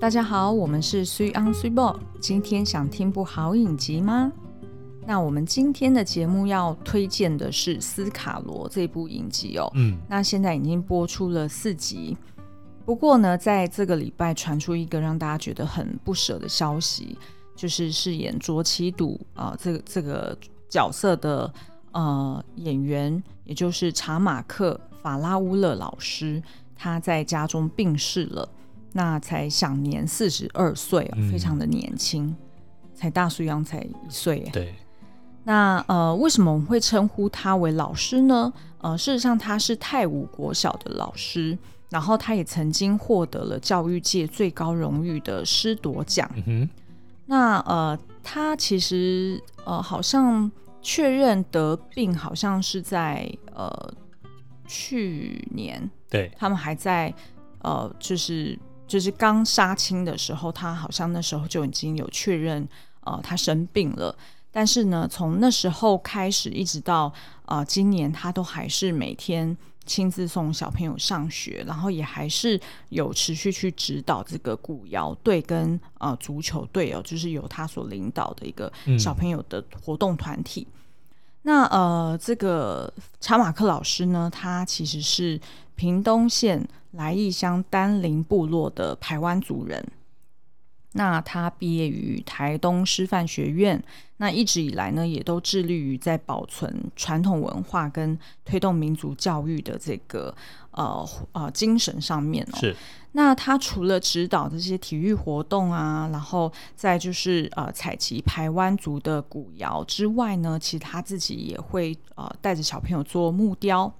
[0.00, 1.98] 大家好，我们是 Three on Three Ball。
[2.20, 4.30] 今天想听部好影集吗？
[5.04, 9.68] 那我们今天的节目要推荐的是《斯卡罗》这部影集哦。
[9.74, 12.16] 嗯，那现在已经播出了四集。
[12.86, 17.18] 不过呢，在这个礼拜传出一个让大家觉得很不舍的消息，
[17.56, 20.38] 就是饰演卓奇笃啊这个这个
[20.68, 21.52] 角色的
[21.90, 26.40] 呃演员，也就是查马克·法拉乌勒老师，
[26.76, 28.48] 他在家中病逝了。
[28.98, 32.36] 那才享年四十二岁，非常的年轻，嗯，
[32.96, 34.40] 才大叔一样，才一岁。
[34.52, 34.74] 对。
[35.44, 38.52] 那呃，为什么我们会称呼他为老师呢？
[38.78, 41.56] 呃，事实上他是泰武国小的老师，
[41.90, 46.28] 然后他也曾经获得了教育界最高荣誉的师铎奖。
[46.34, 46.68] 嗯哼。
[47.26, 50.50] 那呃，他其实呃，好像
[50.82, 53.94] 确认得病，好像是在呃
[54.66, 55.88] 去年。
[56.10, 56.32] 对。
[56.36, 57.14] 他们还在
[57.62, 58.58] 呃，就是。
[58.88, 62.66] 就是刚杀青的时候，他好像那时候就已经有确认，
[63.02, 64.16] 呃，他生病了。
[64.50, 67.12] 但是呢，从那时候开始，一直到
[67.44, 80.66] 呃今年，他都还是每天亲自送小朋友上学，然后也还是有持续去指导这个古谣队跟呃足球队哦，就是由他所领导的一个小朋友的活动团体。
[80.72, 80.77] 嗯。
[81.48, 85.40] 那呃，这个查马克老师呢，他其实是
[85.74, 86.68] 屏东县。
[86.92, 89.86] 来义乡丹林部落的台湾族人，
[90.92, 93.80] 那他毕业于台东师范学院，
[94.16, 100.34] 那一直以来呢，也都致力于在保存传统文化跟推动民族教育的这个
[100.78, 102.58] 呃呃精神上面哦。
[102.58, 102.74] 是。
[103.12, 113.92] 那他除了指导这些体育活动啊，然后再就是呃采集排湾族的古窑之外呢，其实他自己也会呃带着小朋友做木雕。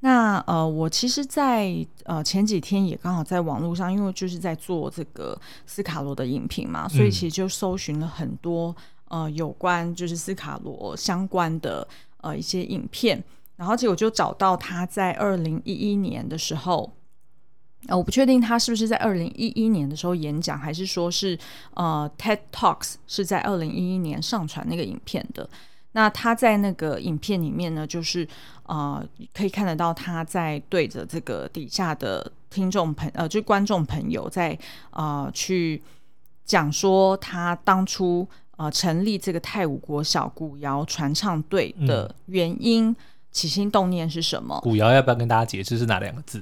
[0.00, 8.74] 那呃，我其实在，在呃前几天也刚好在网络上，因为就是在做这个斯卡罗的影评嘛，所以其实就搜寻了很多
[9.08, 11.86] 呃有关就是斯卡罗相关的
[12.20, 13.22] 呃一些影片，
[13.56, 16.92] 然后结果就找到他在二零一一年的时候，
[17.86, 21.38] 呃，我不确定他是不是在二零一一年的时候演讲，还是说是
[21.74, 25.48] 呃 TED Talks 是在二零一一年上传那个影片的。
[25.92, 28.26] 那他在那个影片里面呢，就是
[28.64, 34.58] 呃，可以看得到他在对着这个底下的听众朋呃，就是观众朋友在
[34.90, 35.80] 呃去
[36.44, 38.26] 讲说他当初
[38.56, 42.96] 呃成立这个泰武国小古谣传唱队的原因、嗯、
[43.34, 44.58] 起心动念是什么？
[44.62, 46.38] 古谣要不要跟大家解释是哪两个字？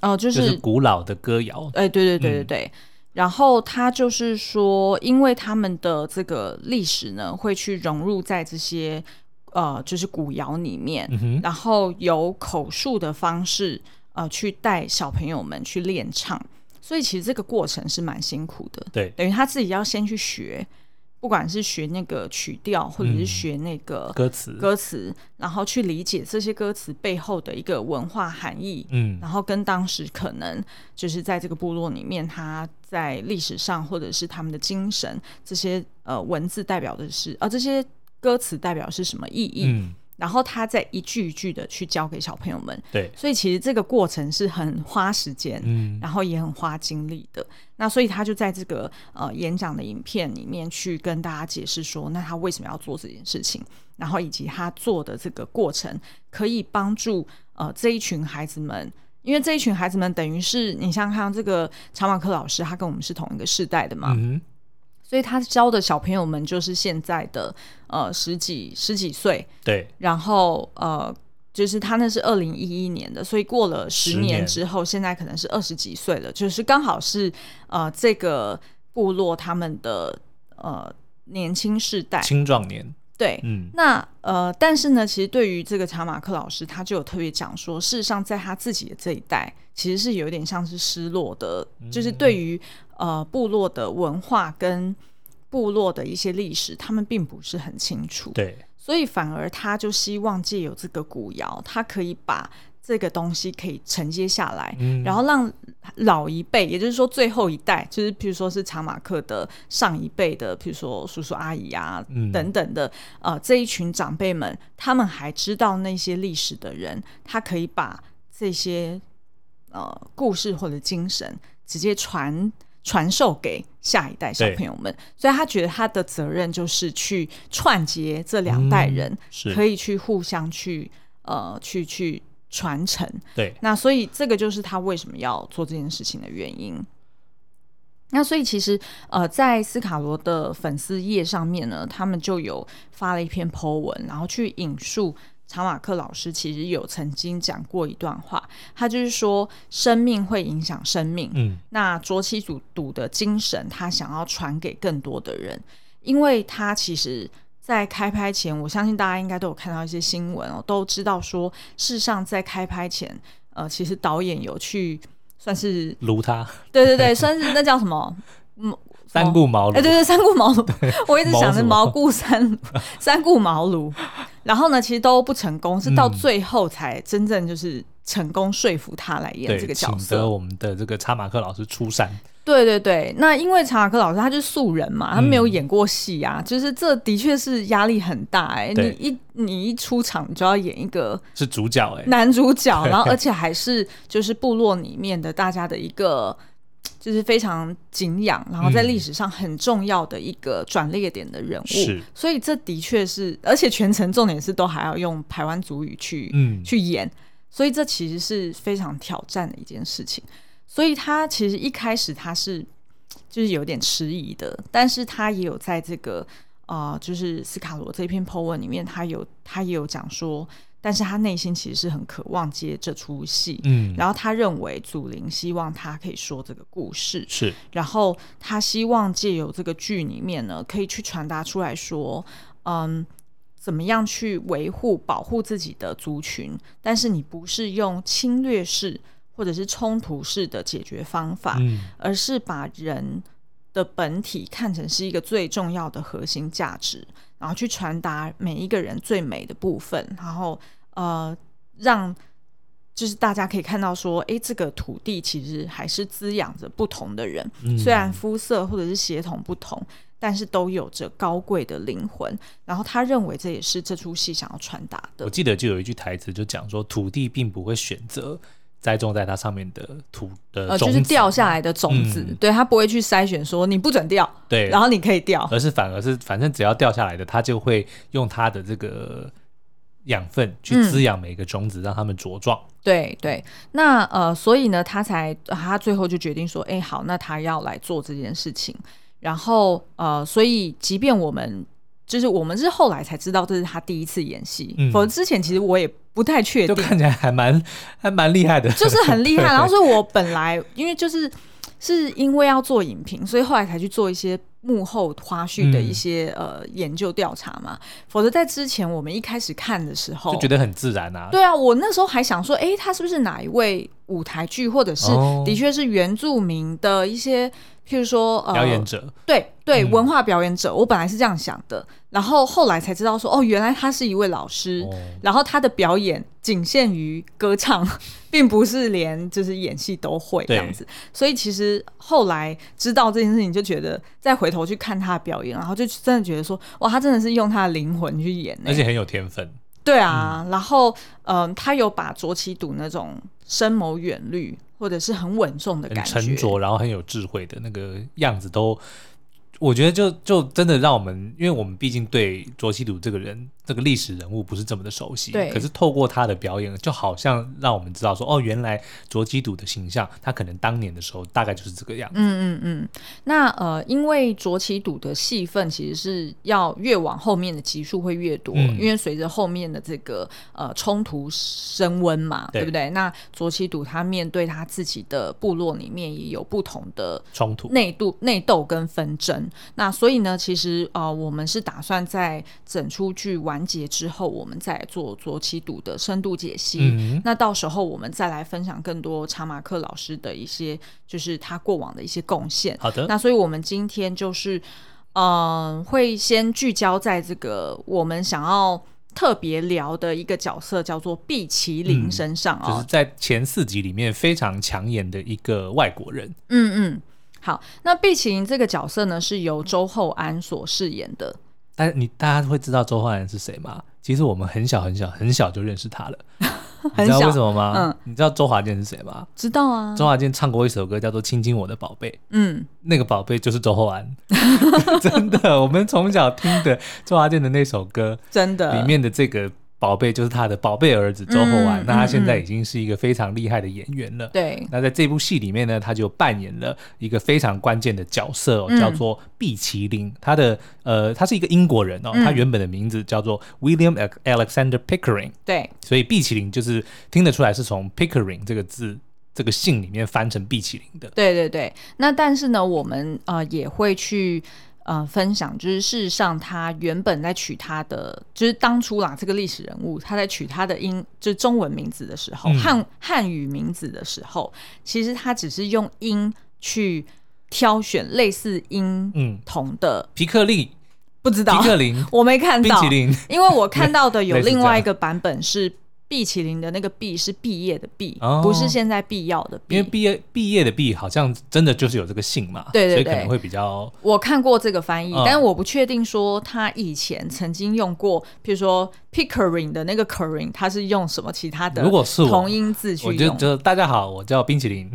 [0.00, 1.70] 哦、呃，就是、就是古老的歌谣。
[1.74, 2.72] 哎，对对对对对。
[2.72, 2.78] 嗯
[3.16, 9.02] 然后他就是说，因为他们的这个历史呢，会去融入在这些
[9.52, 13.80] 呃，就是古谣里面，嗯、然后有口述的方式
[14.12, 16.38] 呃，去带小朋友们去练唱，
[16.82, 18.86] 所以其实这个过程是蛮辛苦的。
[18.92, 20.66] 对，等于他自己要先去学。
[21.26, 30.62] 不管是学那个曲调，或者是学那个歌词，歌词，然后去理解这些歌词背后的一个文化含义，嗯，然后跟当时可能
[30.94, 37.84] 就是在这个部落里面，他在历史上或者是他们的精神，这些呃文字代表的是，呃这些
[38.20, 39.64] 歌词代表是什么意义？
[39.66, 47.46] 嗯然后他再一句一句的去教给小朋友们，对，所以其实这个过程是很花时间，嗯，然后也很花精力的。
[47.76, 53.62] 那所以他就在这个呃演讲的影片里面去跟大家解释说，那他为什么要做这件事情，
[53.96, 56.00] 然后以及他做的这个过程
[56.30, 58.90] 可以帮助呃这一群孩子们，
[59.20, 64.40] 因为这一群孩子们等于是你想想看，这个查马克老师他跟我们是同一个世代的嘛，嗯。
[65.08, 67.54] 所以他教的小朋友们就是现在的
[67.86, 71.14] 呃十几十几岁，对，然后呃
[71.52, 77.32] 就是他那是二零一一年的，所以过了十年之后，现在可能是二十几岁了，就是刚好是
[77.68, 78.60] 呃这个
[78.92, 80.18] 部落他们的
[80.56, 80.92] 呃
[81.26, 82.20] 年轻世代。
[82.20, 92.60] 青壮年，对，嗯，那呃但是呢，其实对于这个查马克老师，他就有特别讲说，事实上在他自己的这一代，其实是有点像是失落的，嗯、就是对于。
[92.98, 94.96] 呃，部落的文化跟
[95.50, 98.30] 部落的一些历史，他们并不是很清楚。
[98.30, 102.50] 对，所以反而他就希望借由这个古谣，他可以把
[102.86, 105.52] 这个东西可以承接下来，嗯，然后让
[105.96, 112.88] 老一辈，也就是说最后一代，就是譬如说是查马克的上一辈的，譬如说叔叔阿姨啊，嗯，等等的，
[113.20, 118.00] 呃，这一群长辈们，他们还知道那些历史的人，他可以把
[118.30, 119.00] 这些
[119.72, 121.36] 呃故事或者精神
[121.66, 122.52] 直接传。
[122.88, 129.10] 传授给下一代小朋友们，所以他觉得他的责任就是去串接这两代人，
[129.44, 130.88] 嗯，可以去互相去
[131.22, 132.22] 呃去去
[132.56, 133.06] 传承。
[133.34, 136.82] 对，那所以这个就是他为什么要做这件事情的原因。
[138.12, 138.80] 那所以其实
[139.10, 145.14] 呃，在斯卡罗的粉丝页上面呢，他们就有发了一篇 po 文，然后去引述
[145.46, 151.30] 查马克老师其实有曾经讲过一段话，他就是说生命会影响生命。
[151.34, 155.62] 嗯，那卓七祖赌的精神，他想要传给更多的人，
[156.00, 157.30] 因为他其实。
[157.66, 163.20] 在开拍前，我相信大家应该都有看到一些新闻哦，都知道说，事实上在开拍前，
[163.54, 165.00] 呃，其实导演有去
[165.36, 168.16] 算是撸他，对对对，算是那叫什么？
[168.54, 168.72] 嗯，
[169.08, 170.64] 三顾茅庐，哎，对对，三顾茅庐，
[171.08, 172.56] 我一直想着茅顾三
[173.00, 173.92] 三顾茅庐，
[174.44, 182.16] 然后呢，其实都不成功，是到最后才真正就是成功说服他来演这个角色，请得我们的这个查马克老师出山。
[182.46, 188.74] 对对对，那因为查马克老师他就是素人嘛，他没有演过戏啊，嗯、就是这的确是压力很大哎、欸。
[188.74, 196.34] 你一你一出场你就要演一个是主角哎，男主角， 然后而且还是就是部落里面的大家的一个
[197.00, 201.66] 就是非常敬仰，然后在历史上很重要的一个转捩点的人物。
[201.66, 207.10] 是，所以这的确是，而且全程重点是都还要用台湾族语去嗯去演，
[207.50, 210.22] 所以这其实是非常挑战的一件事情。
[210.66, 212.64] 所以他其实一开始他是
[213.30, 216.26] 就是有点迟疑的，但是他也有在这个
[216.66, 220.46] 呃，就是斯卡罗这篇 po 文里面，他有他也有讲说，
[220.80, 232.24] 但是他内心其实是很渴望接这出戏，嗯，然后他认为祖灵希望他可以说这个故事，是，然后他希望借由这个剧里面呢，可以去传达出来说，
[232.64, 233.06] 嗯，
[233.58, 239.00] 怎么样去维护保护自己的族群，但是你不是用侵略式。
[239.36, 243.22] 或者是冲突式的解决方法，嗯、而是把人
[243.74, 247.06] 的本体看成是一个最重要的核心价值，
[247.38, 250.58] 然后去传达每一个人最美的部分，然后
[250.94, 251.36] 呃，
[251.76, 252.16] 让
[252.94, 259.86] 就是大家可以看到说，哎，这个土地其实还是滋养着不同的人，嗯、虽然肤色或者是血统不同，
[260.18, 262.34] 但是都有着高贵的灵魂。
[262.64, 265.26] 然后他认为这也是这出戏想要传达的。
[265.26, 268.40] 我记得就有一句台词就讲说，土地并不会选择。
[268.80, 279.30] 栽种在它上面的土的呃，就是掉下来的种子，嗯、对，它不会去筛选说你不准掉，对，然后你可以掉，而是反而是反正只要掉下来的，它就会用它的这个
[280.04, 282.58] 养分去滋养每个种子，嗯、让它们茁壮。
[282.82, 288.74] 对对，那呃，所以呢，他才他最后就决定说，哎，好，那他要来做这件事情，
[289.20, 291.66] 然后呃，所以即便我们。
[292.06, 296.74] 就是我们是后来才知道这是他第一次演戏，嗯、否则之前其实我也不太确定。
[296.74, 297.60] 就看起来还蛮
[297.98, 299.44] 还蛮厉害的，就是很厉害。
[299.52, 301.28] 然后所以我本来因为就是
[301.80, 307.76] 是因为要做影评，所以后来才去做一些幕后花絮的一些、嗯、呃研究调查嘛。
[308.08, 311.28] 否则在之前我们一开始看的时候，就觉得很自然啊。
[311.32, 315.08] 对啊，我那时候还想说，哎，他是不是哪一位舞台剧，或者是
[315.44, 317.50] 的确是原住民的一些。
[317.88, 327.86] 譬如说，呃，表演者，对对，文化表演者，嗯、我本来是这样想的，然后后来才知道说，哦，原来他是一位老师，哦、然后他的表演仅限于歌唱，
[328.30, 339.48] 并不是连就是演戏都会这样子，所以其实后来知道这件事情，就觉得再回头去看他的表演，然后就真的觉得说，哇，他真的是用他的灵魂去演，而且很有天分。
[339.84, 340.90] 对啊，嗯、然后
[341.22, 343.14] 嗯、呃，他有把卓杞笃那种
[343.46, 344.58] 深谋远虑。
[344.78, 348.78] 或者是很稳重的感觉，很沉着，然后很有智慧的那个样子都。
[349.58, 355.50] 我觉得就就真的让我们，因为我们毕竟对卓西鲁这个人这个历史人物不是这么的熟悉，对。
[355.50, 362.14] 可是透过他的表演，就好像让我们知道说，哦，原来卓杞笃的形象，他可能当年的时候大概就是这个样子。
[362.18, 362.88] 嗯嗯嗯。
[363.24, 372.88] 那呃，因为卓杞笃的戏份其实是要越往后面的集数会越多，嗯、因为随着后面的这个呃冲突升温嘛，对，对不对？
[372.90, 379.48] 那卓杞笃他面对他自己的部落里面也有不同的冲突、内斗、内斗跟纷争。
[379.74, 386.80] 那所以呢，其实呃，我们是打算在整出剧完结之后，我们再来做卓杞笃的深度解析。
[386.80, 392.76] 嗯、那到时候我们再来分享更多查马克老师的一些，就是他过往的一些贡献。
[392.80, 393.06] 好的。
[393.06, 394.58] 那所以我们今天就是，
[395.12, 398.82] 嗯、呃，会先聚焦在这个我们想要
[399.14, 406.34] 特别聊的一个角色，叫做毕麒麟身上啊、哦嗯，就是在前四集里面非常抢眼的一个外国人。
[406.48, 407.02] 嗯嗯。
[407.40, 411.34] 好，那毕麒麟这个角色呢，是由周厚安所饰演的。
[411.76, 413.80] 但你大家会知道周厚安是谁吗？
[414.02, 416.18] 其实我们很小很小很小就认识他了。
[416.96, 417.74] 你知道为什么吗？
[417.76, 419.26] 嗯，你知道周华健是谁吗？
[419.34, 419.94] 知道啊。
[419.96, 422.08] 周华健唱过一首歌叫做《亲亲我的宝贝》。
[422.30, 424.16] 嗯，那个宝贝就是周厚安。
[425.02, 434.26] 真的，我们从小听的周华健的那首歌，真的里面的这个宝贝就是他的宝贝儿子周厚安，嗯、那他现在已经是一个非常厉害的演员了。
[434.28, 440.10] 对、嗯，那在这部戏里面呢，他就扮演了一个非常关键的角色、哦，叫做毕奇林。
[440.20, 445.32] 他的呃，他是一个英国人哦，他原本的名字叫做 William Alexander Pickering。
[445.44, 448.98] 对，所以毕奇林就是听得出来是从 Pickering 这个字
[449.34, 451.10] 这个姓里面翻成毕奇林的。
[451.14, 454.42] 对对对，那但是呢，我们呃也会去。
[454.86, 464.52] 呃，分享就是事实上，他原本在取他的，就是当初啦，这个历史人物他在取他的英，就是中文名字的时候，汉汉语名字的时候，
[464.84, 467.04] 其实他只是用音去
[467.50, 469.12] 挑选类似音
[469.44, 470.70] 同的皮克利，
[471.20, 475.72] 不知道皮克林， 我没看到，冰淇淋，因为我看到的有 另外一个版本是。
[476.08, 479.74] 毕淇淋的那个毕是毕业的毕，哦、不是现在必要的毕。
[479.74, 483.92] 因为毕业毕业的毕好像真的就是有这个姓嘛，对对对，所以可能会比较。
[484.02, 491.82] 我看过这个翻译，嗯、但是我不确定说他以前曾经用过，譬如说 Pickering 的那个 Kering，他是用什么其他的？
[491.82, 494.90] 如果是同音字去用，我就大家好，我叫冰淇淋。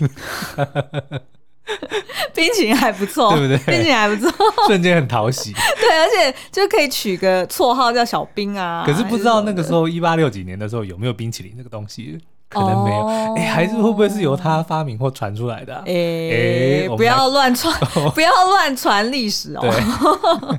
[2.34, 3.58] 冰淇淋还不错，对不对？
[3.58, 4.30] 冰淇淋还不错，
[4.68, 5.52] 瞬间很讨喜。
[5.80, 8.82] 对，而且就可以取个绰号叫小冰啊。
[8.86, 12.18] 可是不知道那个时候一八六几年的时候有没有冰淇淋这个东西？
[12.48, 13.06] 可能没有。
[13.06, 15.82] 哎、哦欸，还是会不会是由他发明或传出来的、啊？
[15.86, 17.74] 哎、欸，欸、不要乱传，
[18.14, 20.58] 不要乱传历史哦。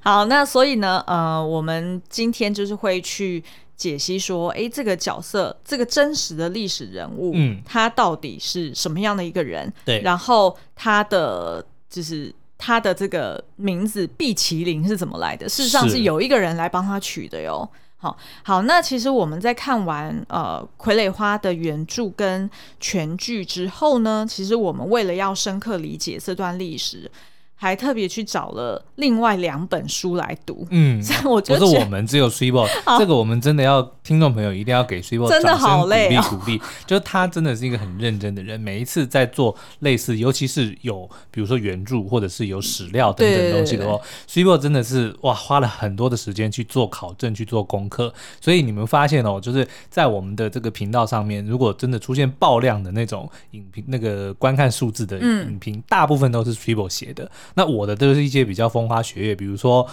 [0.00, 3.42] 好，那所以呢，呃，我们今天就是会去。
[3.78, 9.72] 解析说，哎，这个角色，这个真实的历史人物，嗯，他到底是什么样的一个人？
[9.84, 15.48] 对，然后他的就是他的这个名字毕麒麟是怎么来的？
[15.48, 17.66] 事实上是有一个人来帮他取的哟。
[17.98, 27.10] 好，好，那其实我们在看完呃《傀儡花》的原著跟全剧之后呢，其实我们为了要深刻理解这段历史。
[27.60, 32.68] 还特别去找了另外两本书来读，嗯， 我觉得不是我们只有 Swibo，
[33.00, 57.28] 这个我们真的要听众朋友一定要给的好累鼓励鼓励， 就是他真的是一个很认真的人，每一次在做类似，尤其是有比如说原著或者是有史料等等东西的话，Swibo 真的是哇花了很多的时间去做考证去做功课，所以你们发现哦，就是在我们的这个频道上面，如果真的出现爆量的那种影评，那个观看数字的影评，大部分都是 Swibo 写的。
[57.54, 59.88] 那我的都是一些比较风花雪月，比如说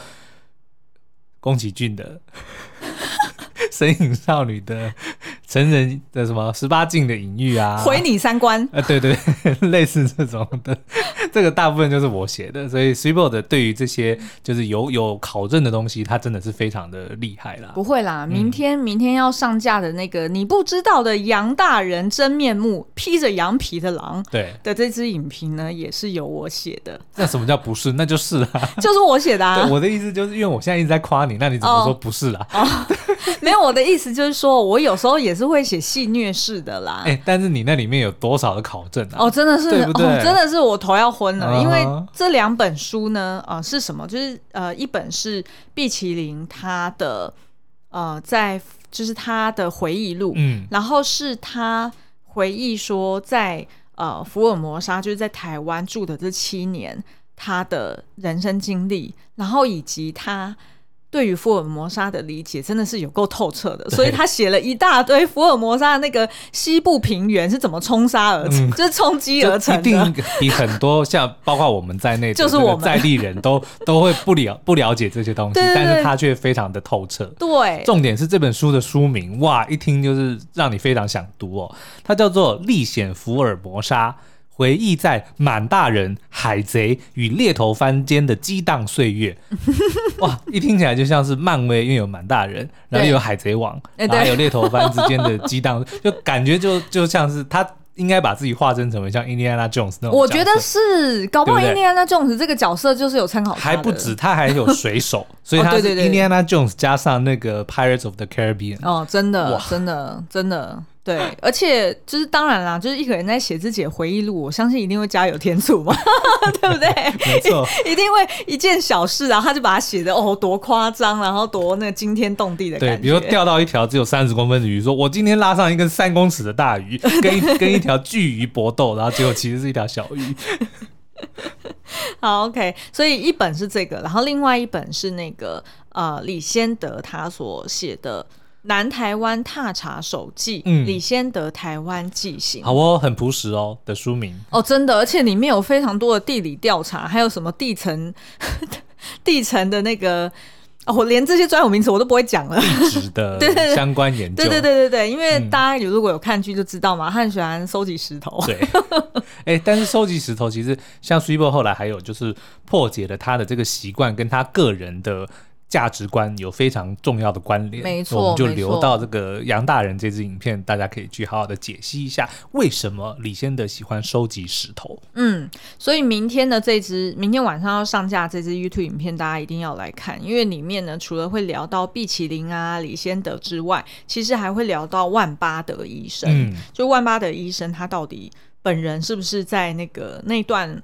[1.40, 2.22] 宫崎骏的
[3.72, 4.94] 《神隐少女》的。
[5.48, 9.16] 成人的什么十八禁的隐喻啊，毁你三观啊，对对，
[9.70, 10.76] 类似这种的，
[11.32, 17.72] 这个大部分就是我写的，所以 Swibo 的对于这些就是有有考证的东西，他真的是非常的厉害啦。
[17.76, 27.00] 不会啦，明天、嗯、明天要上架的那个你不知道的杨大人真面目，披着羊皮的狼，对的这支影评呢，也是由我写的。
[27.16, 27.94] 那什么叫不是？
[27.94, 29.68] 那就是啊，就是我写的啊。
[29.70, 32.46] 我的意思就是因为我现在一直在夸你，那你怎么说不是啦？
[32.52, 32.86] 哦哦、
[33.42, 35.36] 没有，我的意思就是说我有时候也。
[35.36, 39.18] 是会写戏虐式的啦，哎、欸，但是你那里面有多少的考证啊？
[39.20, 40.06] 哦，真的是，对不对？
[40.06, 41.62] 哦、真的是我头要昏了，uh huh.
[41.62, 44.08] 因为这两本书呢，呃，是什么？
[44.08, 47.34] 就是呃，一本是毕淇淋他的
[47.90, 51.92] 呃，在就是他的回忆录，嗯，然后是他
[52.24, 57.04] 回忆说在呃福尔摩沙，就是在台湾住的这七年，
[57.36, 60.56] 他的人生经历，然后以及他。
[61.16, 77.24] 对于福尔摩沙的理解真的是有够透彻的， 所以他写了一大堆福尔摩沙的那个西部平原是怎么冲杀而成，嗯、就是冲击而成的，一定比很多像包括我们在内， 就是我们在地人都 都会不了不了解这些东西，对对对，但是他却非常的透彻。
[77.40, 84.10] 对，重点是这本书的书名，哇，一听就是让你非常想读哦，它叫做《历险福尔摩沙》。
[84.56, 89.38] 回忆在满大人、海贼与猎头番间的激荡岁月，
[90.20, 90.40] 哇！
[90.48, 100.18] 一听起来就像是漫威，因为有满大人，然后又有海贼王，然后还有猎头番之间的激荡，就感觉就就像是他应该把自己化身成为像 Indiana Jones 那种。
[100.18, 103.54] 我觉得是，搞不好 Indiana Jones 这个角色就是有参考。
[103.56, 108.80] 还不止，他还有水手，所以他是印第安纳琼斯加上那个 Pirates of the Caribbean。
[108.84, 110.82] 哦，真的，哇真的，真的。
[111.06, 115.96] 对，而且就是当然啦，就是一个人在写自己的回忆录，我相信一定会加油添醋嘛，
[116.60, 116.90] 对不对？
[117.28, 122.96] 没错， 一定会一件小事，然后他就把它写的哦多夸张，然后多那个惊天动地的感觉。
[122.96, 130.36] 对，比如说钓到一条只有三十公分的鱼，说我今天拉上一根三公尺的大鱼， 跟一跟一条巨鱼搏斗，然后结果其实是一条小鱼。
[132.20, 138.26] 好，OK，所以一本是这个，然后另外一本是那个呃李先德他所写的。
[138.68, 148.14] 南台湾踏查手记，嗯，李先德台湾记行，好哦，很朴实哦的书名哦，真的，而且里面有非常多的地理调查，还有什么地层、
[149.24, 150.32] 地层的那个
[150.88, 152.60] 哦，我连这些专有名词我都不会讲了。
[152.60, 153.40] 地质的
[153.76, 158.44] 相关研究，对对对对对，因为大家有如果有看剧就知道嘛，他很喜欢收集石头。
[158.48, 158.60] 对，
[159.46, 165.30] 哎，但是收集石头其实像 Swebo 后来还有就是破解了他的这个习惯跟他个人的。
[165.68, 174.98] 价值观有非常重要的关联，没错，我们就留到这个杨大人这支影片，大家可以去好好的解析一下为什么李先德喜欢收集石头。
[175.16, 186.30] 嗯，所以明天的这支，明天晚上要上架这支 YouTube 影片，大家一定要来看，因为里面呢，除了会聊到毕启麟啊、李先德之外，其实还会聊到万巴德医生。
[186.32, 188.32] 嗯，就万巴德医生他到底
[188.62, 190.82] 本人是不是在那个那段。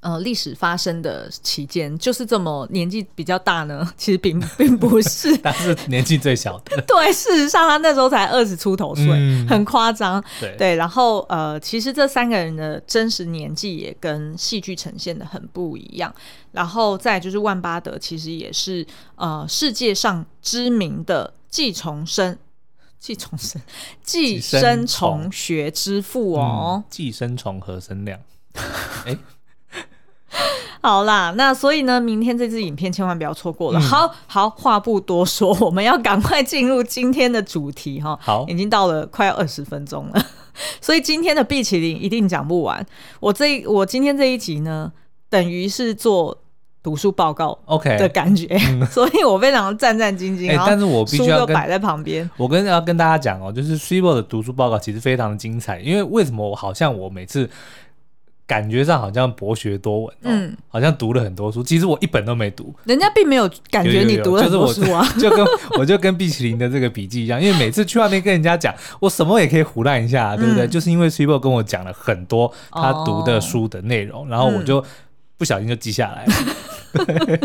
[0.00, 3.84] 呃，历史发生的期间就是这么年纪比较大呢？
[3.98, 6.80] 其实并 并不是， 他是年纪最小的。
[6.82, 10.22] 对，事实上他那时候才二十出头岁，嗯、很夸张。
[10.38, 16.14] 对对，然后呃，其实这三个人的真实年纪也跟戏剧呈现的很不一样。
[16.52, 18.86] 然后再就是万巴德，其实也是
[19.16, 22.38] 呃世界上知名的寄虫生、
[23.00, 23.60] 寄虫生、
[24.04, 26.84] 寄生虫学之父哦。
[26.88, 28.20] 寄生虫何生亮？
[29.04, 29.18] 哎。
[30.80, 33.80] 好啦，那所以呢，明天这支影片千万不要错过了。
[33.80, 38.16] 嗯、好好，话不多说，我们要赶快进入今天的主题哈。
[38.22, 40.26] 好，已经到了快要二十分钟了，
[40.80, 42.86] 所以今天的毕启麟一定讲不完。
[43.18, 44.92] 我这我今天这一集呢，
[45.28, 46.38] 等于是做
[46.80, 48.56] 读书报告，OK 的感觉
[48.88, 50.48] 所以我非常战战兢兢。
[50.48, 52.28] 欸、但是我必须要摆在旁边。
[52.36, 57.50] 我跟要跟大家讲哦，就是 Swebo 的读书报告其实非常的精彩，因为为什么我好像我每次。
[58.48, 61.62] 感觉上好像博学多闻，嗯，好像读了很多书。
[61.62, 65.06] 其实我一本都没读，人家并没有感觉你读了很多书啊。
[65.20, 65.46] 就 跟
[65.78, 70.66] 我就跟毕启麟的这个笔记一样，因为每次去外面跟人家讲，我什么也可以胡乱一下，对不对？
[70.66, 74.82] 就是因为 Swebo 跟我讲了很多他读的书的内容，然后我就
[75.36, 76.32] 不小心就记下来了。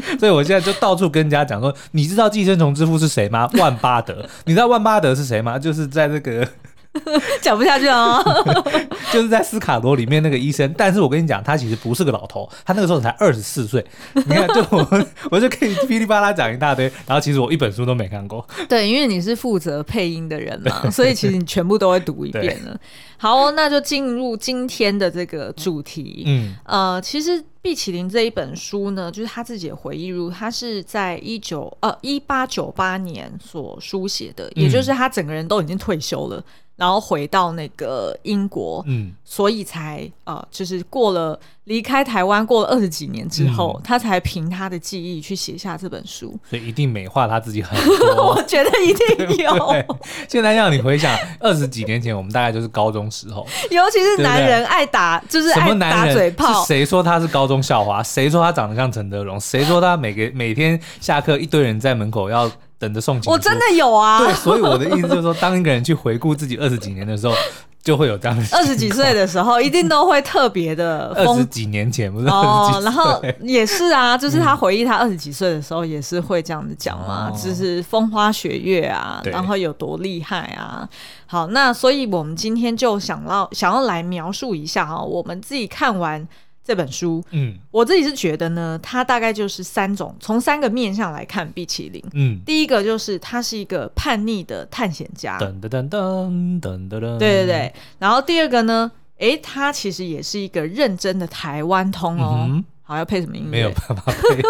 [0.17, 3.49] 所以我现在就到处跟人家讲说，你知道寄生虫之父是谁吗？
[3.55, 5.59] 万巴德，你知道万巴德是谁吗？
[5.59, 6.47] 就是在这个。
[7.41, 8.23] 讲不下去了，
[9.11, 13.83] 就是在斯卡罗里面那个医生，但是我跟你讲，他其实不是个老头，他那个时候才二十四岁。
[14.13, 18.47] 你看，就我 我就可以噼里啪啦讲一大堆，然后其实我一本书都没看过。
[18.69, 22.79] 对，因为你是负责配音的人嘛，所以其实你全部都会读一遍了。
[23.17, 26.23] 好，那就进入今天的这个主题。
[26.27, 36.43] 嗯，呃，其实毕启麟这一本书呢，就是他自己的回忆录，他是在一九呃一八九八年所书写的，也就是他整个人都已经退休了。
[36.83, 46.37] 然后回到那个英国，嗯，所以才呃，就是过了离开台湾过了二十几年之后，嗯、他才凭他的记忆去写下这本书。
[46.49, 49.57] 所以一定美化他自己很多， 我觉得一定有。
[49.69, 49.95] 对 对，
[50.27, 56.65] 现在让你回想二十几年前，我们大概就是高中时候，尤其是男人爱打，就是爱打嘴炮。
[56.65, 58.03] 谁说他是高中校花？
[58.03, 59.39] 谁说他长得像陈德容？
[59.39, 62.51] 谁说他每个每天下课一堆人在门口要？
[62.83, 64.19] 等着送情，我真的有啊。
[64.19, 67.33] 对，所以我的意思就是说，当一个人去回顾自己 二十几年的时候，
[67.81, 68.43] 就会有这样的。
[68.51, 71.07] 二十几岁的时候，一定都会特别的。
[71.15, 80.85] 二十几年前不是哦，然后也是啊，就是他回忆他二十几岁的时候，也是会这样子讲嘛，嗯、就是风花雪月啊，然后有多厉害啊。
[81.25, 86.27] 好，那所以我们今天就想要想要来描述一下哈，我们自己看完。
[86.65, 92.01] 这本书，嗯，我自己是觉得呢，它大概就是三种，从三个面向来看毕启林。
[92.13, 97.73] 嗯，第一个就是他是一个叛逆的探险家，噔噔噔噔噔噔噔，对对对。
[97.99, 102.45] 然后第二个呢，诶，他其实也是一个认真的台湾通哦。
[102.49, 103.49] 嗯、好，要配什么音乐？
[103.49, 104.41] 没有办法配。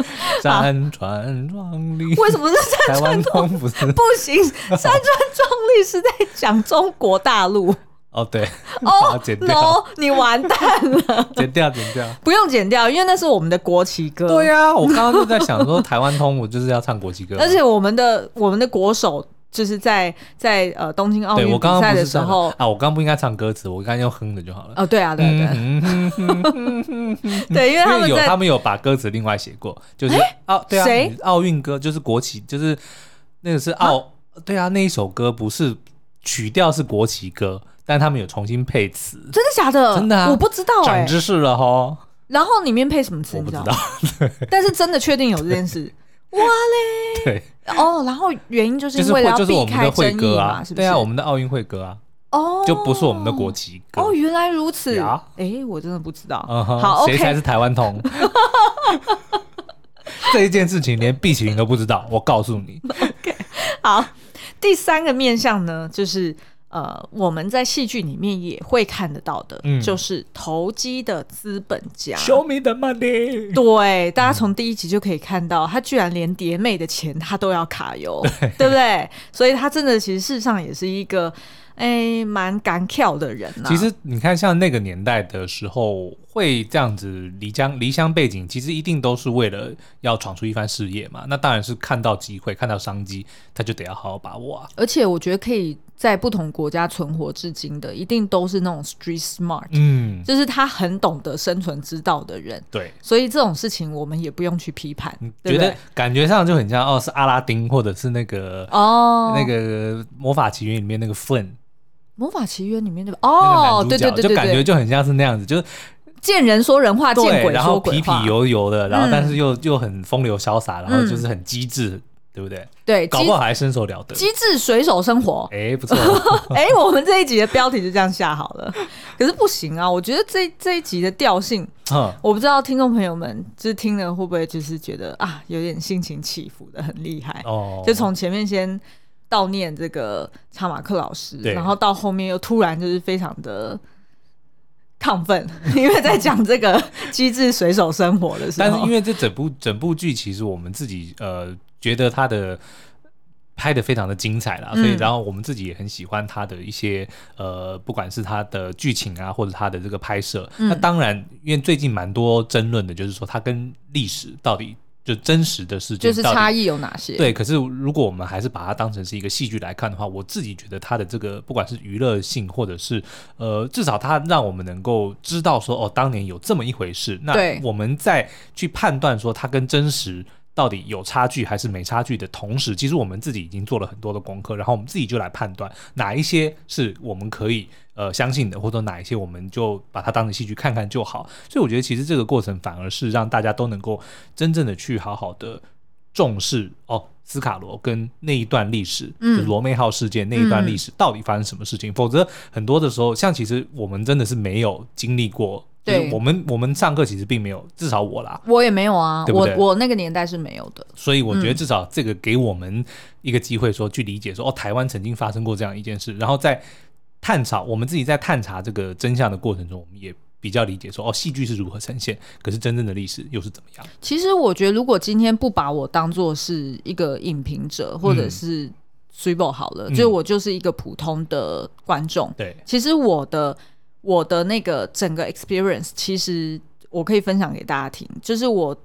[0.42, 3.58] 山川壮丽，为什么是山川壮丽？
[3.58, 5.02] 不是，不行，山川
[5.34, 7.74] 壮丽是在讲中国大陆。
[8.12, 8.42] 哦，对，
[8.84, 10.58] 哦，no，你完蛋
[10.90, 14.28] 了， 剪掉，剪掉，不用剪掉，因为那是我们的国旗歌。
[14.28, 17.36] 对呀、啊，我刚刚就在想说，台湾通，我就是要唱国旗歌。
[17.40, 22.48] 而且我们的我们的国手就是在在呃东京奥运比赛的时候。
[22.58, 24.74] 啊，我刚刚不应该唱歌词，我刚刚用哼的就好了。
[24.76, 25.52] 哦，对啊，对对、啊、
[27.48, 30.86] 对，因为他们有他们有把歌词另外写过，就是奥对啊，
[31.22, 32.76] 奥运歌就是国旗，就是
[33.40, 34.04] 那个是奥、啊、
[34.44, 35.74] 对啊，那一首歌不是
[36.20, 37.62] 曲调是国旗歌。
[37.84, 39.96] 但他们有重新配词，真的假的？
[39.96, 41.96] 真的啊，我不知道哎，长知识了哈。
[42.28, 43.36] 然后里面配什么词？
[43.36, 43.64] 我不知道。
[44.48, 45.92] 但是真的确定有这件事，
[46.30, 47.24] 哇嘞！
[47.24, 47.42] 对
[47.76, 50.86] 哦，然后原因就是因为要避开争议嘛，是不是？
[50.86, 51.96] 对啊，我们的奥运会歌啊，
[52.30, 54.00] 哦，就不是我们的国旗歌。
[54.00, 54.98] 哦，原来如此。
[55.36, 56.40] 哎，我真的不知道。
[56.80, 58.00] 好，谁才是台湾通？
[60.32, 62.80] 这一件事情连毕启麟都不知道，我告诉你。
[62.88, 63.36] OK，
[63.82, 64.02] 好，
[64.58, 66.34] 第三个面向呢，就是。
[66.72, 72.16] 呃，我们在戏剧里面也会看得到的，嗯、就是投机的资本家。
[72.16, 73.54] Show me the money。
[73.54, 79.08] 对，大家从第一集就可以看到，嗯、他居然连蝶妹的钱他都要卡油，对，对不对？
[79.30, 81.32] 所以他真的其实事实上也是一个。
[81.74, 83.50] 哎，蛮敢跳的人。
[83.64, 91.26] 其实你看，像那个年代的时候，会这样子离乡离乡背景，其实一定都是为了要闯出一番事业嘛。
[91.28, 94.68] 那当然是看到机会，看到商机，他就得要好好把握啊。
[94.76, 102.62] 而且我觉得可以在不同国家存活至今的，一定都是那种 street smart，嗯，就是他很懂得生存之道的人。
[102.70, 105.14] 对，所以这种事情我们也不用去批判。
[105.44, 111.48] 觉得感觉上就很像哦，是阿拉丁或者是那个哦，那个魔法奇缘里面那个 Flynn。
[112.14, 115.64] 魔法奇缘里面的哦，对对对，就感觉就很像是那样子，就是
[116.22, 122.00] 见人说人话，见鬼说鬼话，然后皮皮油油的，然后但是又又很风流潇洒，然后就是很机智，
[122.32, 122.66] 对不对？
[122.86, 125.96] 对，搞不好还身手了得，机智水手生活，哎，不错。
[126.54, 128.72] 哎，我们这一集的标题就这样下好了，
[129.18, 131.66] 可是不行啊，我觉得这这一集的调性，
[132.22, 137.42] 我不知道听众朋友们就是听了会不会就是觉得啊，有点心情起伏的很厉害。
[137.44, 138.80] 哦，就从前面先。
[139.32, 143.80] 悼念这个查马克老师，然后到后面又突然就是非常的
[145.02, 148.68] 亢奋， 因为在讲这个 机智水手生活的时候。
[148.68, 152.58] 但是因为这整部整部剧，其实我们自己呃觉得它的
[153.56, 160.48] 拍的非常的精彩啦，所以然后我们自己也很喜欢他的一些呃，不管是他的剧情啊，或者他的这个拍摄。
[160.56, 164.76] 那当然，因为最近蛮多争论的，就是说他跟历史到底。
[165.04, 167.16] 就真实的事件，就是差异有哪些？
[167.16, 173.02] 对，可是如果我们还是把它当成是一个戏剧来看的话，我自己觉得它的这个不管是娱乐性，或者是
[173.36, 177.20] 呃，至少它让我们能够知道说，哦，当年有这么一回事。
[177.22, 180.24] 那我们在去判断说它跟真实。
[180.54, 191.28] 到底有差距还是没差距的同时，其实我们自己已经做了很多的功课，然后我们自己就来判断哪一些是我们可以呃相信的，或者哪一些我们就把它当成戏剧看看就好。
[191.48, 194.00] 所以我觉得其实这个过程反而是让大家都能够
[194.34, 195.60] 真正的去好好的
[196.12, 201.90] 重视哦，斯卡罗跟那一段历史，嗯，就罗妹号事件那一段历史到底发生什么事情。
[201.90, 205.64] 嗯，否则很多的时候，像其实我们真的是没有经历过。
[205.84, 212.84] 对，我们我们上课其实并没有，至少我啦，我也没有啊，对对我我那个年代是没有的，所以我觉得至少这个给我们
[213.22, 216.62] 一个机会，说去理解说，哦，台湾曾经发生过这样一件事，然后在
[217.22, 223.86] 探查我们自己在探查这个真相的过程中，我们也比较理解说，哦，戏剧是如何呈现，可是真正的历史又是怎么样？
[224.02, 228.70] 其实我觉得，如果今天不把我当做是一个影评者，或者是
[229.10, 233.56] 水某好了，嗯、就我就是一个普通的观众，对，其实我的。
[234.04, 238.76] 我的那个整个 experience，其实我可以分享给大家听，就是我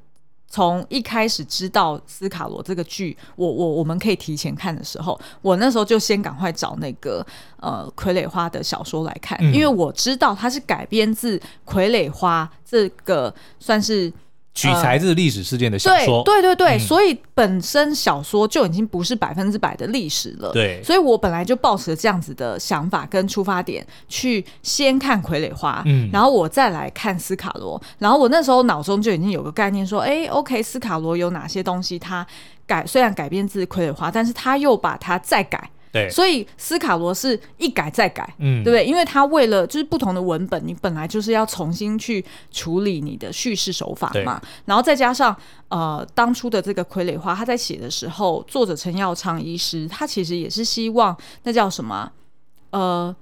[0.49, 7.25] 从一开始知道斯卡罗这个剧，我我我们可以提前看的时候，我那时候就先赶快找那个
[7.59, 14.11] 呃傀儡花的小说来看，嗯、因为我知道它是改编自傀儡花这个算是。
[14.57, 20.51] 取材自历史事件的小说，呃、对对对对，嗯、所以本身小说就已经不是百分之百的历史了。
[20.51, 27.79] 对，所以我本来就抱持了这样子的想法跟出发点，去先看《傀儡花》，嗯，然后我再来看斯卡罗。
[27.99, 32.25] 然后我那时候脑中就已经有个概念，说，哎，OK，斯卡罗有哪些东西它
[32.65, 35.69] 改，虽然改编自《傀儡花》，但是他又把它再改。
[35.97, 38.85] 对，所以斯卡罗是一改再改，嗯，对不对？
[38.85, 45.35] 因为他为了就是不同的文本，你本来就是要重新去处理你的叙事手法嘛，然后再加上
[45.69, 52.11] 呃当初的这个傀儡花，他在写的时候，作者陈耀昌医师，他其实也是希望那叫什么
[52.71, 53.15] 呃。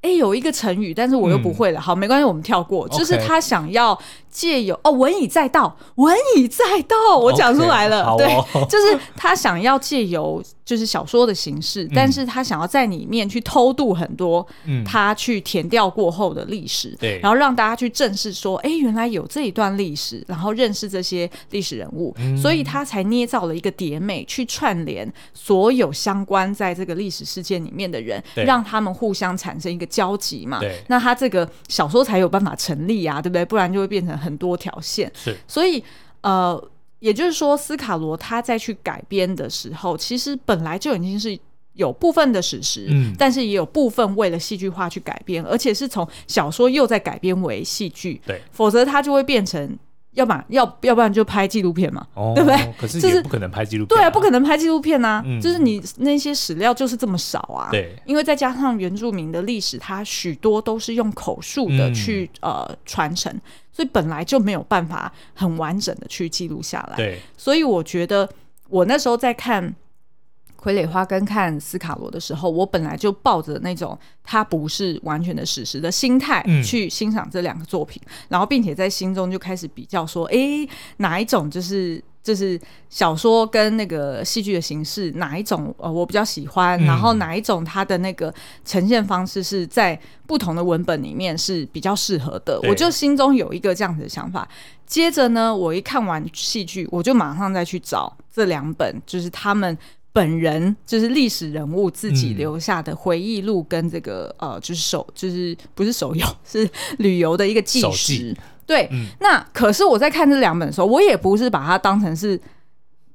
[0.00, 1.80] 哎，有一个成语，但是我又不会了。
[1.80, 2.88] 嗯、好，没关系，我们跳过。
[2.88, 3.98] 就是他想要
[4.30, 8.04] 借由哦，文以载道，文以载道，我讲出来了。
[8.04, 14.46] Okay 哦、对，就是他想要借由就是小说的形式，嗯、但是他想要在里面去偷渡很多，
[14.86, 29.87] 他去填掉过后的历史，然后让大家去正视说，哎，原来有这一段历史，然后认识这些历史人物，嗯、所以他才捏造了一个蝶美去串联所有相关在这个历史事件里面的人，让他们互相产生一个。
[29.88, 33.44] 交集嘛，对，那他这个小说才有办法成立啊，对不对？
[33.44, 35.10] 不然就会变成很多条线。
[35.14, 35.82] 是，所以
[36.20, 36.62] 呃，
[37.00, 41.38] 也就是说，斯卡罗他在去改编的时候，其实本来就已经是
[41.72, 49.78] 有部分的史实，嗯，但是也有部分为了戏剧化去改编，而且是从小说又再改编为戏剧，对，否则它就会变成。
[50.18, 52.74] 要不然要要不然就拍纪录片嘛，哦、对不对？
[52.76, 55.22] 可是也不可能拍纪录片、啊，对啊，不可能拍纪录片啊。
[55.24, 57.68] 嗯、就是你那些史料就是这么少啊。
[57.70, 63.32] 对，因为再加上原住民的历史，它许多都是用口述的去、嗯、呃传承，
[63.72, 66.96] 所以本来就没有办法很完整的去记录下来。
[66.96, 68.28] 对，所以我觉得
[68.68, 69.72] 我那时候在看
[70.60, 82.02] 傀儡花跟看斯卡罗的时候，我本来就抱着那种它不是完全的史实的心态去欣赏这两个作品，嗯、然后并且在心中就开始比较说，哎、欸，哪一种就是。
[82.20, 88.34] 就是小说跟那个戏剧的形式哪一种呃我比较喜欢，嗯、然后哪一种它的那个
[88.66, 94.46] 呈现方式是在不同的文本里面是比较适合的，我就心中有一个这样子的想法。
[94.84, 99.78] 接着呢，我一看完戏剧，我就马上再去找这两本，就是他们
[100.12, 106.68] 本人就是历史人物自己留下的回忆录跟这个、嗯、呃就是手就是不是手游 是
[106.98, 108.36] 旅游的一个纪实。
[108.66, 112.38] 对，嗯、那可是我在看这两本的时候，我也不是把它当成是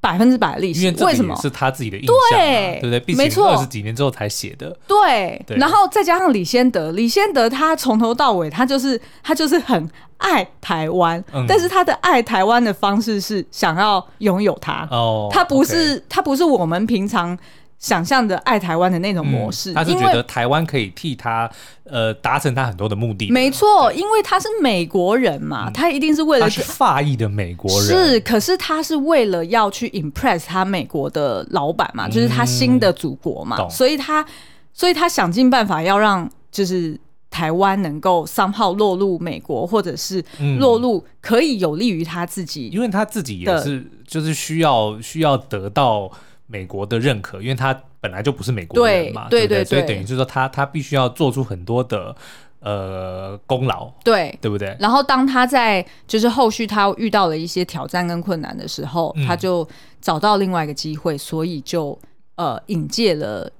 [0.03, 1.33] 百分之百的历史，为什么？
[1.41, 3.15] 是他自己的印象，对，对不对？
[3.15, 4.77] 没错，二十几年之后才写的。
[4.85, 14.85] 对，对然后再加上李先德，李先德他从头到尾，他就是他就是很爱台湾，嗯、但是他的爱台湾的方式是想要拥有它。
[14.91, 17.37] 哦，他不是 okay 他不是我们平常。
[17.83, 21.51] 想象的爱台湾的那种模式，嗯、他是觉得台湾可以替他
[21.83, 23.29] 呃达成他很多的目的。
[23.29, 27.89] 没错，因为他是美国人嘛，嗯、他一定是为了他是法裔的美国人。
[27.89, 34.25] 是，可是他是为了要去 impress 他美国的老板嘛，嗯、就是他新的祖国嘛，懂所以他
[34.73, 36.97] 所以他想尽办法要让就是
[37.29, 40.23] 台湾能够 somehow 落入美国，或者是
[40.57, 46.09] 落入可以有利于他自己，因为他自己也是就是需要需要得到。
[46.53, 52.15] 美国的认可，因为他本来就不是美国人嘛，对对对，对，所以等于就是说他他必须要做出很多的
[52.59, 54.37] 呃功劳，对。
[54.39, 54.77] 对不对？
[54.79, 59.67] 然后当他在就是后续他遇到了一些挑战跟困难的时候，嗯、他就
[59.99, 61.97] 找到另外一个机会，所以就
[62.35, 63.51] 呃引介了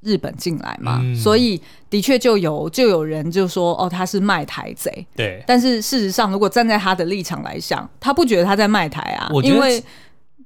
[0.00, 9.82] 日本进来嘛，嗯、所以的确就有就有人就说哦他是卖台贼，对，但是事实上如果站在他的立场来想，他不觉得他在卖台啊，因为。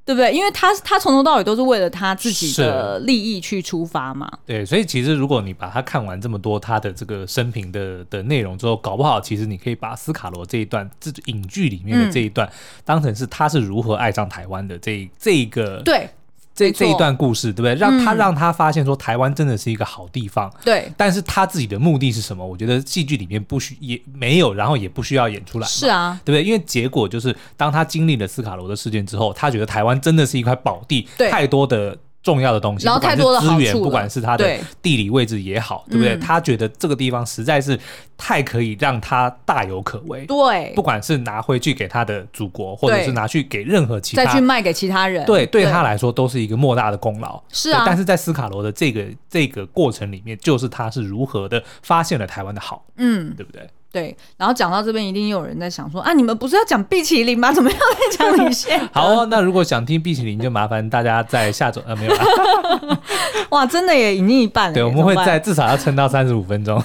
[0.04, 0.32] 对不对？
[0.32, 4.30] 因为他他从头到尾都是为了他自己的利益去出发嘛。
[4.44, 12.52] 对，所以其实如果你把他看完这么多他的这个生平的的内容之后，搞不好其实你可以把斯卡罗这一段这影剧里面的这一段、嗯、
[12.84, 16.08] 当成是他是如何爱上台湾的这这一个对。
[16.54, 17.74] 这这一段故事，对不对？
[17.74, 20.52] 让他让他发现说台湾真的是一个好地方。
[20.64, 20.90] 对。
[20.96, 22.46] 但是他自己的目的是什么？
[22.46, 25.66] 我觉得戏剧里面不需也没有，然后也不需要演出来。
[25.66, 26.44] 是啊，对不对？
[26.44, 31.96] 因为结果就是，当他经历了斯卡罗的事件之后，他觉得台湾真的是一块宝地，对太多的。
[32.24, 36.14] 重要的东西，然后太多的资源，不管是他的地理位置也好，对，不对？
[36.14, 37.78] 嗯、他觉得这个地方实在是
[38.16, 40.24] 太可以让他大有可为。
[40.24, 47.40] 对，不管是拿回去给他的祖国，或者是拿去给任何其他，再去卖给其他人，对，对他来说都是一个莫大的功劳。
[47.52, 53.68] 是啊，但是在斯卡罗的这个这个过程里面，就是他是如何的发现了台湾的好，嗯，对不对？
[53.94, 57.50] 对，然后讲到这边，一定有人在想说啊，你们不是要讲碧淇淋吗？
[57.54, 58.76] 怎么样在讲李现？
[58.92, 62.98] 好、哦，那如果想听碧淇淋，就麻烦大家在下周呃没有了。
[63.50, 64.74] 哇，真的也已经一半了。
[64.74, 66.82] 对，我们会在至少要撑到三十五分钟。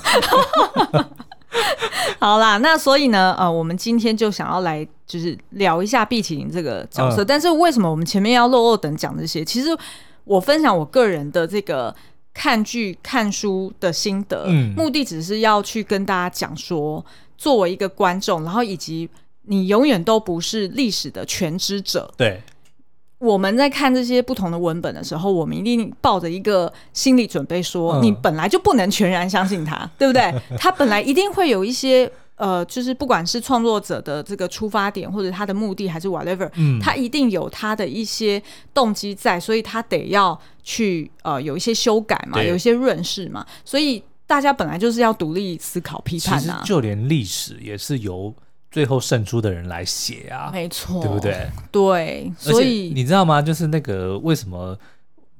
[2.19, 7.24] 好啦，那所以呢，呃，我们今天就想要来就是聊一下碧淇淋这个角色。
[7.24, 9.43] 嗯、但是为什么我们前面要漏漏等讲这些？
[9.43, 9.69] 其实
[10.26, 11.95] 我分享我个人的这个。
[12.39, 17.06] 看剧、看书的心得，嗯，目的只是要去跟大家讲说，
[17.38, 19.10] 作为一个观众，然后以及
[19.41, 22.10] 你永远都不是历史的全知者。
[22.15, 22.41] 对，
[23.17, 30.34] 我们在看这些不同的文本的时候，我们一定抱着一个心理准备说，说、嗯、你本来就不能全然相信他，对不对？
[30.58, 32.10] 他本来一定会有一些。
[32.39, 38.41] 呃，就是不管是创作者的这个出发点，或者他的目的，还是 whatever，嗯，他一定有他的一些
[38.73, 46.63] 动机在，所以他得要去呃有一些修改嘛，有一些润饰嘛，所以大家本来就是要独立思考、批判啊。
[46.65, 48.34] 就连历史也是由
[48.71, 51.45] 最后胜出的人来写啊，没错，对不对？
[51.69, 53.41] 对，所以你知道吗？
[53.41, 54.78] 就是那个为什么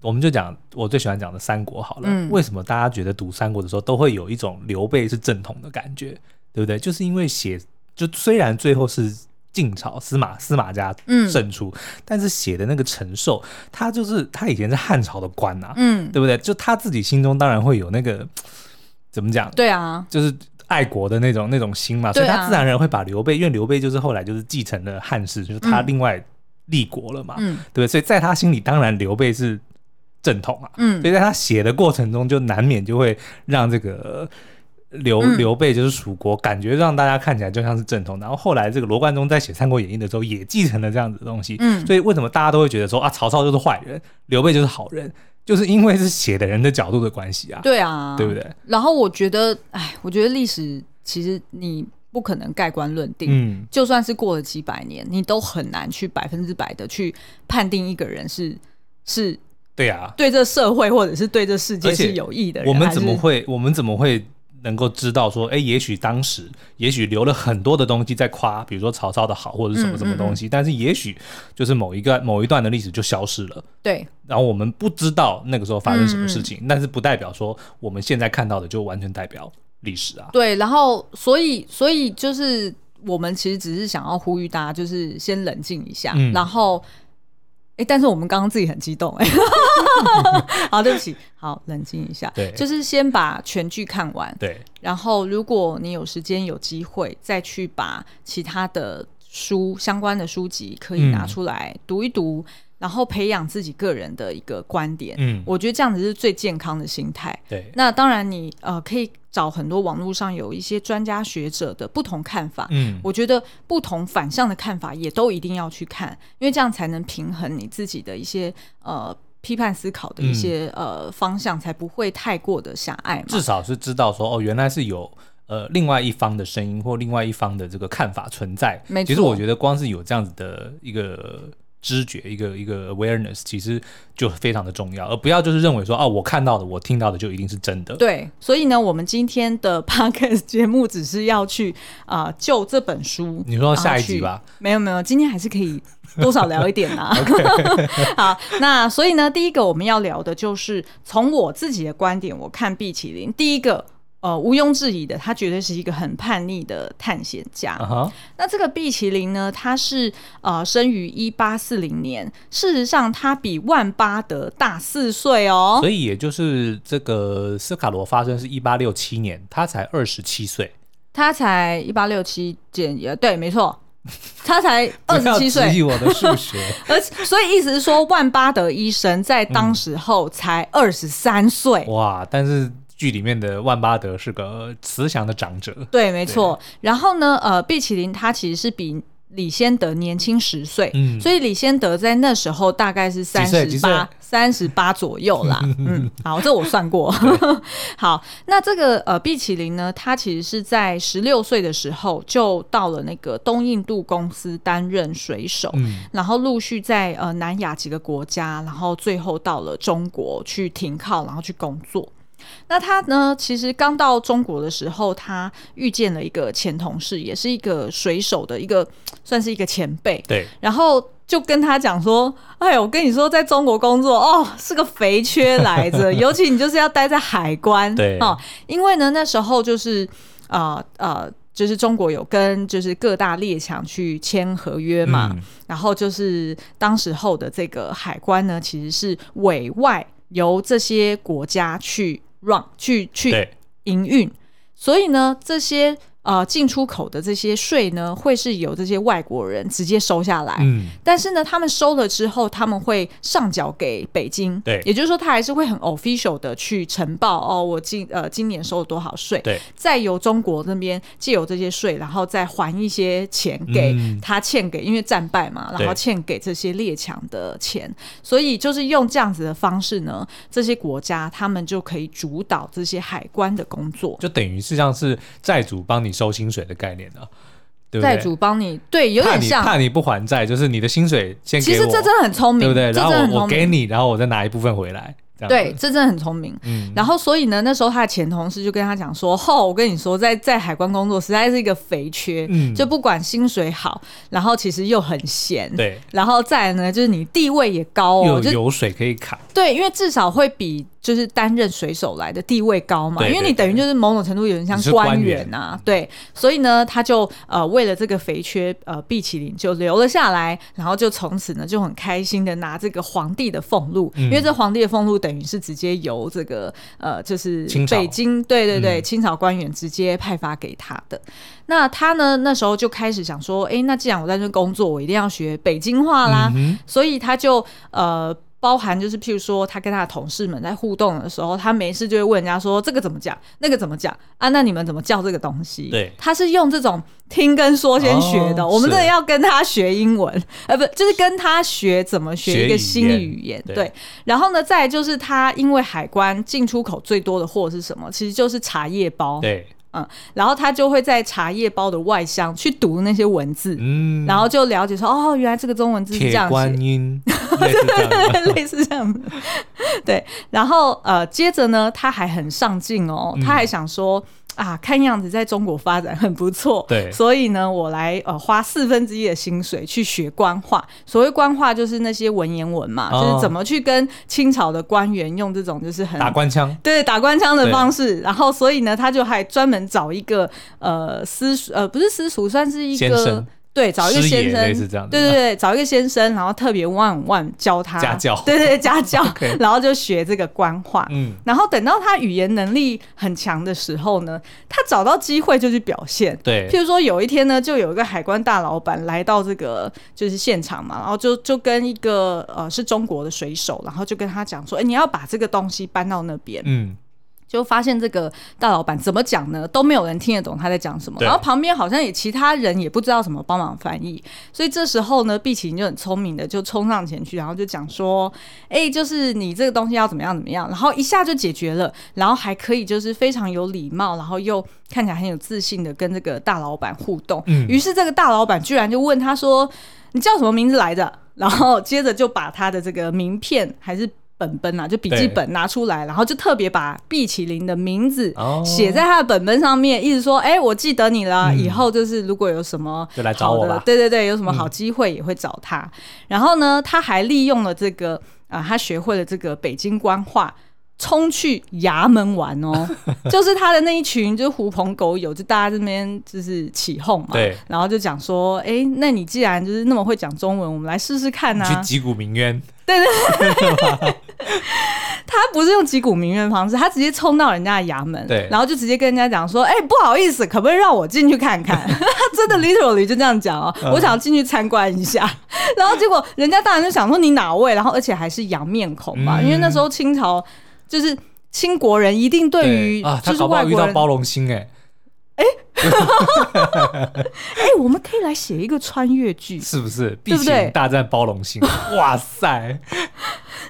[0.02, 6.18] 我们就讲我最喜欢讲的三国好了，嗯，为什么大家觉得读三国的时候都会有一种刘备是正统的感觉？
[6.54, 6.78] 对不对？
[6.80, 7.60] 就是因为写，
[7.96, 9.14] 就虽然最后是
[9.52, 10.94] 晋朝司马司马家
[11.30, 16.38] 胜出，嗯、但是写的那个陈寿，他就是他以前是汉朝的官呐、啊，嗯，对不对？
[16.38, 18.26] 就他自己心中当然会有那个
[19.12, 19.50] 怎么讲？
[19.52, 20.34] 对啊，就是
[20.68, 26.24] 爱国的那种那种心嘛，所以他自然而然会把刘备，因为刘备就是后来就是继承了汉室，就是他另外
[26.66, 27.88] 立国了嘛，嗯，对不对？
[27.88, 29.60] 所以在他心里，当然刘备是
[30.22, 34.30] 正统啊，嗯，所以在他写的过程中，就难免就会让这个。
[34.90, 38.20] 刘刘备就是蜀国，嗯、感觉让大家看起来就像是正统。
[38.20, 41.56] 然后后来这个罗贯中在写《三国演义》的时候，也继承了这样子的东西。
[41.60, 45.12] 嗯，所以为什么大家都会觉得说啊，曹操就是坏人，刘备就是好人，
[45.46, 47.60] 就是因为是写的人的角度的关系啊。
[47.62, 48.44] 对啊，对不对？
[48.66, 53.30] 然后我觉得，哎，我觉得历史其实你不可能盖棺论定。
[53.32, 57.14] 嗯，就算是过了几百年，你都很难去百分之百的去
[57.48, 58.58] 判定一个人是
[59.06, 59.38] 是。
[59.76, 62.68] 对啊，对这社会或者是对这世界是有益的人。
[62.68, 63.46] 我们怎么会？
[63.48, 64.26] 我们怎么会？
[64.64, 71.18] 能够知道说，哎，也许当时也许留了很多的东西在夸，比如说曹操的好或者什么什么东西，嗯嗯嗯，但是也许
[71.56, 73.64] 就是某一个某一段的历史就消失了。
[73.82, 80.30] 对，然后我们不知道那个时候发生什么事情，但是不代表说我们现在看到的就完全代表历史啊。
[80.34, 82.74] 对，然后所以所以就是
[83.06, 86.84] 我们其实只是想要呼吁大家，就是先冷静一下，嗯、然后。
[87.80, 89.26] 哎，但是我们刚刚自己很激动，哎
[90.70, 102.46] 好，对不起，好，冷静一下，对，就是先把全剧看完，对，然后如果你有时间有机会，再去把其他的书相关的书籍可以拿出来读一读。
[102.48, 107.38] 嗯然后培养自己个人的一个观点，嗯，我觉得这样子是最健康的心态。
[107.50, 123.26] 对，那当然你呃可以找很多网络上有一些专家学者的不同看法，嗯，我觉得不同反向的看法也都一定要去看，因为这样才能平衡你自己的一些呃批判思考的一些、嗯、呃方向，才不会太过的狭隘嘛。
[123.28, 125.12] 至少是知道说哦，原来是有
[125.48, 128.82] 呃另外一方的声音或另外一方的这个看法存在。
[128.88, 131.50] 没错，其实我觉得光是有这样子的一个。
[131.82, 133.82] 知觉一个一个 awareness 其实
[134.16, 137.96] 就非常的重要，而不要就是认为说啊，我看到的，我听到的就一定是真的。
[137.96, 141.74] 对，所以呢，我们今天的 podcast 节目只是要去
[142.06, 143.44] 啊、呃，就这本书。
[143.48, 144.42] 你说下一集吧？
[144.60, 145.82] 没有没有，今天还是可以
[146.20, 147.16] 多少聊一点 啦。
[148.18, 153.86] 好，那所以呢，第一个我们要聊的就是从我自己的观点，我看毕启林第一个。
[154.22, 157.78] 呃，毋庸置疑的，他绝对是一个很叛逆的探险家。
[157.78, 158.12] Uh -huh.
[158.38, 165.78] 那这个毕奇林呢，他是呃生于一八四零年，事实上他比万巴德大四岁哦。
[165.80, 170.70] 所以也就是这个斯卡罗发生是一八六七年，他才二十七岁。
[171.14, 173.80] 他才一八六七减也对，没错，
[174.44, 175.62] 他才 二十七岁。
[175.64, 176.58] 不要质疑我的数学。
[176.90, 181.86] 而所以意思是说，万巴德医生在当时候才二十三岁。
[181.88, 182.70] 哇，但是。
[183.00, 186.60] 剧里面的万巴德是个慈祥的长者，对，没错。
[186.82, 195.62] 然后呢，呃，毕启林他其实是比李先德年轻十岁，嗯，所以李先德在那时候大概是三十八、三十八左右啦。
[195.80, 197.10] 嗯，好，这我算过。
[197.96, 212.06] 好，那这个呃，毕启林呢，他其实是在十六岁的时候就到了那个东印度公司担任水手，嗯，然后陆续在呃南亚几个国家，然后最后到了中国去停靠，然后去工作。
[212.68, 213.36] 那他呢？
[213.38, 218.88] 其实刚到中国的时候，他遇见了一个前同事，也是一个水手的一个，
[219.24, 220.24] 算是一个前辈。
[220.28, 220.46] 对。
[220.60, 227.94] 然后就跟他讲说：“哎，我跟你说，在中国工作哦，是个肥缺来着， 尤其你就是要待在海关。
[227.96, 228.18] 对。
[228.20, 230.08] 哦，因为呢，那时候就是
[230.48, 242.22] 呃呃，就是中国有跟就是各大列强去签合约嘛，嗯，然后就是当时候的这个海关呢，其实是委外由这些国家去。
[242.42, 243.50] Run 去去
[243.84, 244.32] 营运，
[244.76, 245.98] 所以呢，这些。
[246.22, 250.58] 呃，进出口的这些税呢，会是由这些外国人直接收下来。
[250.60, 254.60] 嗯，但是呢，他们收了之后，他们会上缴给北京。
[254.62, 259.40] 对，也就是说，他还是会很 official 的去呈报哦，我今呃今年收了多少税。
[259.40, 267.92] 对，再由中国那边借由这些税，然后再还一些钱给他欠给，嗯、因为战败嘛，然后欠给这些列强的钱。
[268.22, 276.09] 所以就是用这样子的方式呢，这些国家他们就可以主导这些海关的工作，就等于是像是债主帮你。
[276.12, 277.28] 收薪水的概念呢、啊？
[277.92, 278.16] 对不对？
[278.16, 281.78] 债主帮你，对，有点像怕你，怕你不还债，就是你的薪水先给我。
[281.78, 282.92] 其实这真的很聪明，对不对？
[282.92, 285.16] 然后我，我给你，然后我再拿一部分回来。
[285.48, 286.56] 对，这真的很聪明。
[286.64, 299.38] 嗯，然后所以呢，那时候他的前同事就跟他讲说：“吼，我跟你说，在在海关工作实在是一个肥缺，嗯，就不管薪水好，然后其实又很闲，对，然后再来呢，就是你地位也高哦，有油水可以砍。
[299.54, 305.50] 对，因为至少会比。”就是担任水手来的地位高嘛，对对对，因为你等于就是某种程度有点像官员。
[305.50, 321.18] 呐、啊，对，所以呢，他就呃为了这个肥缺，呃毕启麟就留了下来，然后就从此呢就很开心的拿这个皇帝的俸禄、嗯，因为这皇帝的俸禄等于是直接由这个呃就是北京对对对清朝官员直接派发给他的。
[321.18, 321.32] 嗯、
[321.66, 328.36] 那他呢那时候就开始想说，哎、欸，那既然我在这工作，我一定要学北京话啦，嗯、所以他就呃。
[328.60, 333.38] 包含就是，譬如说，他跟他的同事们在互动的时候，他没事就会问人家说：“这个怎么讲？
[333.60, 334.16] 那个怎么讲？
[334.38, 338.64] 啊，那你们怎么叫这个东西？”对，他是用这种听跟说先学的。
[338.64, 343.64] 哦、我们真的要跟他学英文，呃，不，就是跟他学怎么学一个新语言。
[343.66, 343.94] 对，对，
[344.26, 348.12] 然后呢，再就是他因为海关进出口最多的货是什么？
[348.12, 349.40] 其实就是茶叶包。
[349.40, 349.66] 对。
[349.92, 359.20] 嗯，然后他就会在茶叶包的外箱去读那些文字，嗯，然后就了解说，哦，原来这个中文字是这样子，观音， 对对对，类似这样的，
[360.06, 364.24] 对，然后呃，接着呢，他还很上进哦，他还想说。
[364.60, 370.86] 嗯啊，看样子在中国发展很不错，对，所以呢，我来呃花四分之一的薪水去学官话。
[371.06, 378.20] 所谓官话就是那些文言文嘛，哦、就是怎么去跟清朝的官员用这种就是很打官腔，对，打官腔的方式。
[378.20, 380.50] 然后，所以呢，他就还专门找一个
[380.80, 383.46] 呃私呃不是私塾，算是一个。
[383.72, 389.24] 对，找一个先生，对对对，找一个先生，然后特别 one one 教他家教，对对对，家教，
[389.60, 391.08] 然后就学这个官话。
[391.12, 396.38] 嗯，然后等到他语言能力很强的时候呢，他找到机会就去表现。
[396.44, 406.62] 对，譬如说有一天呢，就有一个海关大老板来到这个就是现场嘛，然后就就跟一个呃是中国的水手，然后就跟他讲说，哎，你要把这个东西搬到那边。
[406.66, 406.98] 嗯。
[407.50, 409.68] 就发现这个大老板怎么讲呢？
[409.70, 411.20] 都没有人听得懂他在讲什么。
[411.20, 414.24] 然后旁边好像也其他人也不知道怎么帮忙翻译。
[414.54, 418.32] 所以这时候呢，毕奇就很聪明的就冲上前去，然后就讲说
[418.70, 427.42] ：“哎，就是你这个东西要怎么样怎么样。”然后一下就解决了，然后还可以就是非常有礼貌，然后又看起来很有自信的跟这个大老板互动。
[427.48, 427.68] 嗯。
[427.68, 429.68] 于是这个大老板居然就问他说
[430.14, 434.08] ：“你叫什么名字来着？”然后接着就把他的这个名片还是。
[434.40, 438.34] 本本啊，就笔记本拿出来，然后就特别把毕启林的名字
[438.64, 443.84] 写在他的本本上面，意思说，哎，我记得你了，以后就是如果有什么就来找我了。
[443.86, 445.92] 对对对，有什么好机会也会找他。
[446.30, 450.56] 然后呢，他还利用了这个啊，他学会了这个北京官话，
[450.98, 452.88] 冲去衙门玩哦，
[453.30, 462.62] 就是他的那一群就是狐朋狗友，就大家这边就是起哄嘛，对，然后就讲说，哎，那你既然就是那么会讲中文，我们来试试看呐，去击鼓鸣冤。
[462.98, 464.16] 对对 对，
[465.28, 475.30] 他不是用击鼓鸣冤方式，他直接冲到人家的衙门，对，然后就直接跟人家讲说：“哎、欸， 不好意思，可不可以让我进去看看？” 他真的 literally 就这样讲哦，嗯、我想进去参观一下。
[475.78, 480.44] 然后结果人家当然就想说你哪位，然后而且还是洋面孔嘛，嗯、因为那时候清朝
[480.88, 481.16] 就是
[481.52, 484.68] 清国人，一定对于啊，就是外国人遇到包容心哎。
[485.36, 485.46] 哎，
[487.58, 490.18] 哎，我们可以来写一个穿越剧，是不是？
[490.24, 490.70] 对不对？
[490.72, 491.62] 大战包容性，
[491.96, 492.80] 哇塞！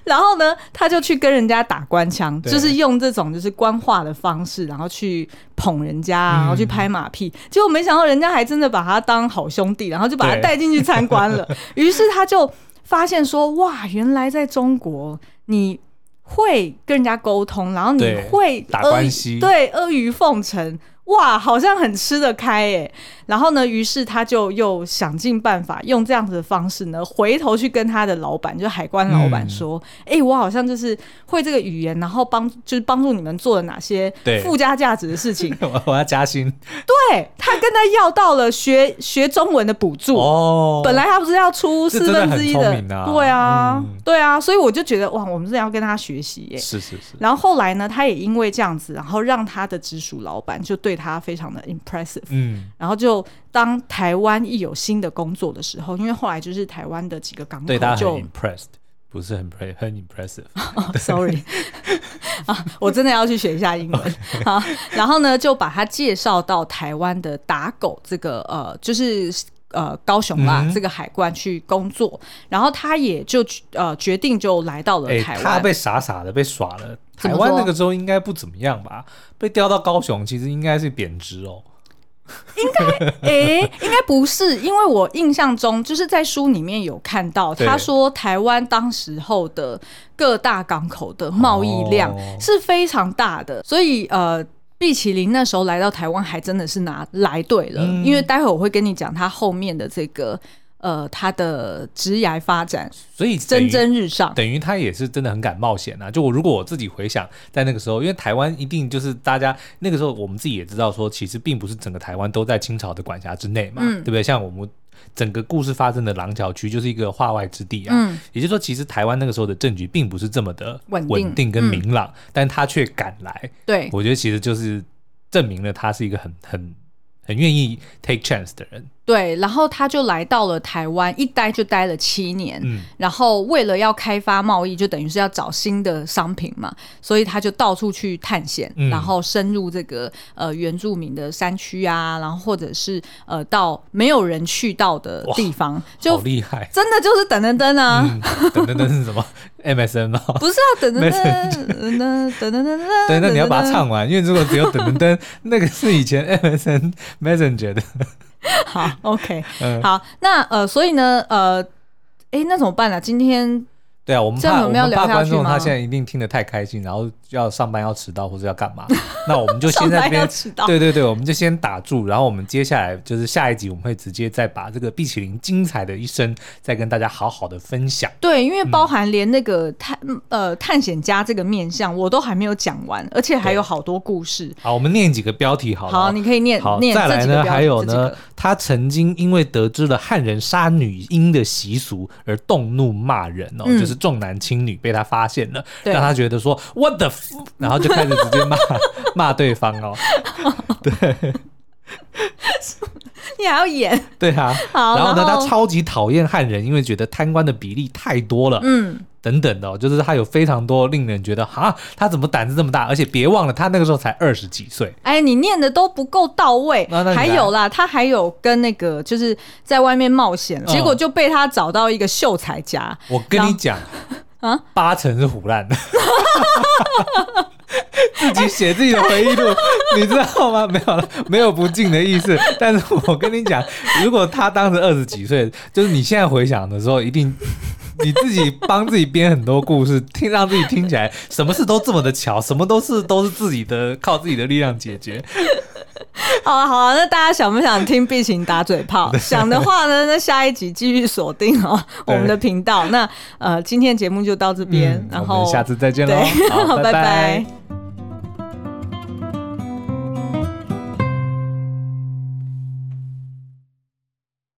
[0.03, 7.31] 然后呢，他就去跟人家打官腔，就是用这种就是官话的方式，然后去捧人家，然后去拍马屁。
[7.49, 11.47] 结果没想到人家还真的把他当好兄弟，然后就把他带进去参观了。
[11.75, 12.49] 于是他就
[12.83, 15.79] 发现说：哇，原来在中国你
[16.23, 20.79] 会跟人家沟通，然后你会打关系，对，阿谀奉承。
[21.09, 22.91] 哇，好像很吃得开诶。
[23.25, 30.97] 然后呢，于是他就又想尽办法用这样子的方式呢，回头去跟他的老板，就是海关老板说：“哎、嗯欸，我好像就是
[31.27, 34.11] 会这个语言，然后帮就是帮助你们做了哪些
[34.43, 35.55] 附加价值的事情。
[35.61, 36.51] ”我我要加薪。
[37.11, 40.81] 对，他跟他要到了学学中文的补助哦。
[40.83, 46.57] 本来他不是要出四分之一的，的啊对啊，嗯、对啊，所以我就觉得哇，我们是要跟他学习耶。
[46.57, 47.13] 是是是。
[47.19, 52.27] 然后后来呢，他也因为这样子，然后让他的直属老板就对他非常的 impressive。
[52.29, 53.25] 嗯，然后就。
[53.51, 58.67] 当台湾一有新的工作的时候，因为后来就是台湾的几个港口就对大家很 impressed，
[59.09, 60.43] 不是很 pre 很 impressive。
[60.75, 61.43] Oh, sorry，
[62.45, 64.63] 啊，我真的要去学一下英文 啊。
[64.91, 69.33] 然后呢，就把他介绍到台湾的打狗这个呃，就是
[69.71, 72.21] 呃高雄啦、嗯、这个海关去工作。
[72.49, 75.43] 然后他也就呃决定就来到了台湾。
[75.43, 76.95] 欸、他被傻傻的被耍了。
[77.19, 79.05] 台湾那个时候应该不怎么样吧？
[79.37, 81.61] 被调到高雄，其实应该是贬值哦。
[82.55, 82.85] 应该
[83.27, 89.79] 诶、欸，应该不是，因为我印象中就是在书里面有看到，他说台湾当时候的
[90.15, 94.45] 各大港口的贸易量是非常大的，所以呃，
[94.77, 100.39] 毕启林那时候来到台湾还真的是拿来对了，因为待会我会跟你讲他后面的这个。
[100.79, 106.09] 呃，他的职涯发展，所以蒸蒸日上，等于他也是真的很敢冒险啊！
[106.09, 114.23] 就我如果我自己回想，在那个时候，因为台湾一定就是大家那个时候，我们自己也知道说，其实并不是整个台湾都在清朝的管辖之内嘛，嗯、对不对？
[114.23, 114.69] 像我们
[115.13, 124.81] 整个故事发生的廊桥区就是一个化外之地啊，嗯、也就是说，其实台湾那个时候的政局并不是这么的稳定跟明朗，嗯、但他却敢来，对，我觉得其实就是
[125.29, 126.73] 证明了他是一个很很
[127.29, 128.83] 很愿意 take chance 的人。
[129.05, 132.59] 对，然后他就来到了台湾，一待就待了七年。
[132.63, 136.71] 嗯，然后为了要开发贸易，就等于是要找新的商品嘛，
[137.01, 149.25] 所以他就到处去探险，嗯、然后深入这个呃原住民的山区啊，然后或者是呃到没有人去到的地方，就好厉害，真的就是等等等啊，嗯、等等等是什么？
[149.63, 150.21] MSN 吗？
[150.39, 157.81] 不是啊等等等等等等等等， 对，那你要把它唱完，因为如果只有等等等，那个是以前 MSN Messenger 的。
[158.65, 159.43] 好，OK，
[159.83, 161.61] 好，那呃，所以呢，呃，
[162.31, 162.99] 哎，那怎么办呢？
[163.01, 163.65] 今天。
[164.09, 168.87] 对啊，我们怕我们怕观众他现在一定听得太开心，然后要上班要迟到或者要干嘛？
[169.29, 170.27] 那我们就先在这边，
[170.65, 178.09] 对对对，我们就先打住，然后我们接下来就是下一集，我们会直接再把这个碧淇淋精彩的一生再跟大家好好的分享。
[178.19, 184.51] 对，因为包含连那个探、嗯、呃探险家这个面相我都还没有讲完，而且还有好多故事。
[184.59, 185.93] 好，我们念几个标题好了。
[185.93, 186.59] 好，你可以念。
[186.59, 188.11] 好，念再来呢，还有呢，
[188.41, 194.77] 他曾经因为得知了汉人杀女婴的习俗而动怒骂人哦，嗯、就是重男轻女。
[194.77, 197.11] 被他发现了，让他觉得说 What the
[197.57, 198.55] 然后就开始直接骂
[199.13, 199.93] 骂对方哦。
[200.81, 201.33] 对，
[203.37, 204.01] 你还要演？
[204.17, 204.55] 对啊。
[204.73, 208.61] 然后呢，他超级讨厌汉人，因为觉得贪官的比例太多了。
[208.63, 212.85] 嗯，等等的，就是他有非常多令人觉得哈，他怎么胆子这么大？
[212.85, 214.93] 而且别忘了，他那个时候才二十几岁。
[215.03, 216.87] 哎，你念的都不够到位。
[217.15, 222.97] 还有啦，他还有跟那个就是在外面冒险，结果就被他找到一个秀才家。
[223.09, 223.77] 我跟你讲。
[224.39, 225.75] 啊，八成是唬烂的，
[228.15, 229.53] 自己写自己的回忆录，
[229.99, 230.65] 你知道吗？
[230.65, 232.39] 没有了，没有不敬的意思。
[232.57, 233.61] 但是我跟你讲，
[234.01, 237.35] 如果他当时二十几岁，就是你现在回想的时候，一定
[238.03, 245.23] 你自己帮自己编很多故事，听让自己听起来什么事都这么的巧，什么都是都是自己的靠自己的力量解决。
[246.43, 249.11] 好啊，好啊，那大家想不想听碧琴打嘴炮？
[249.19, 252.85] 想的话呢，那下一集继续锁定哦 我们的频道。
[252.87, 256.15] 那呃，今天节目就到这边，嗯、然后下次再见喽，
[256.67, 256.91] 好，拜拜。
[256.91, 257.78] 拜拜。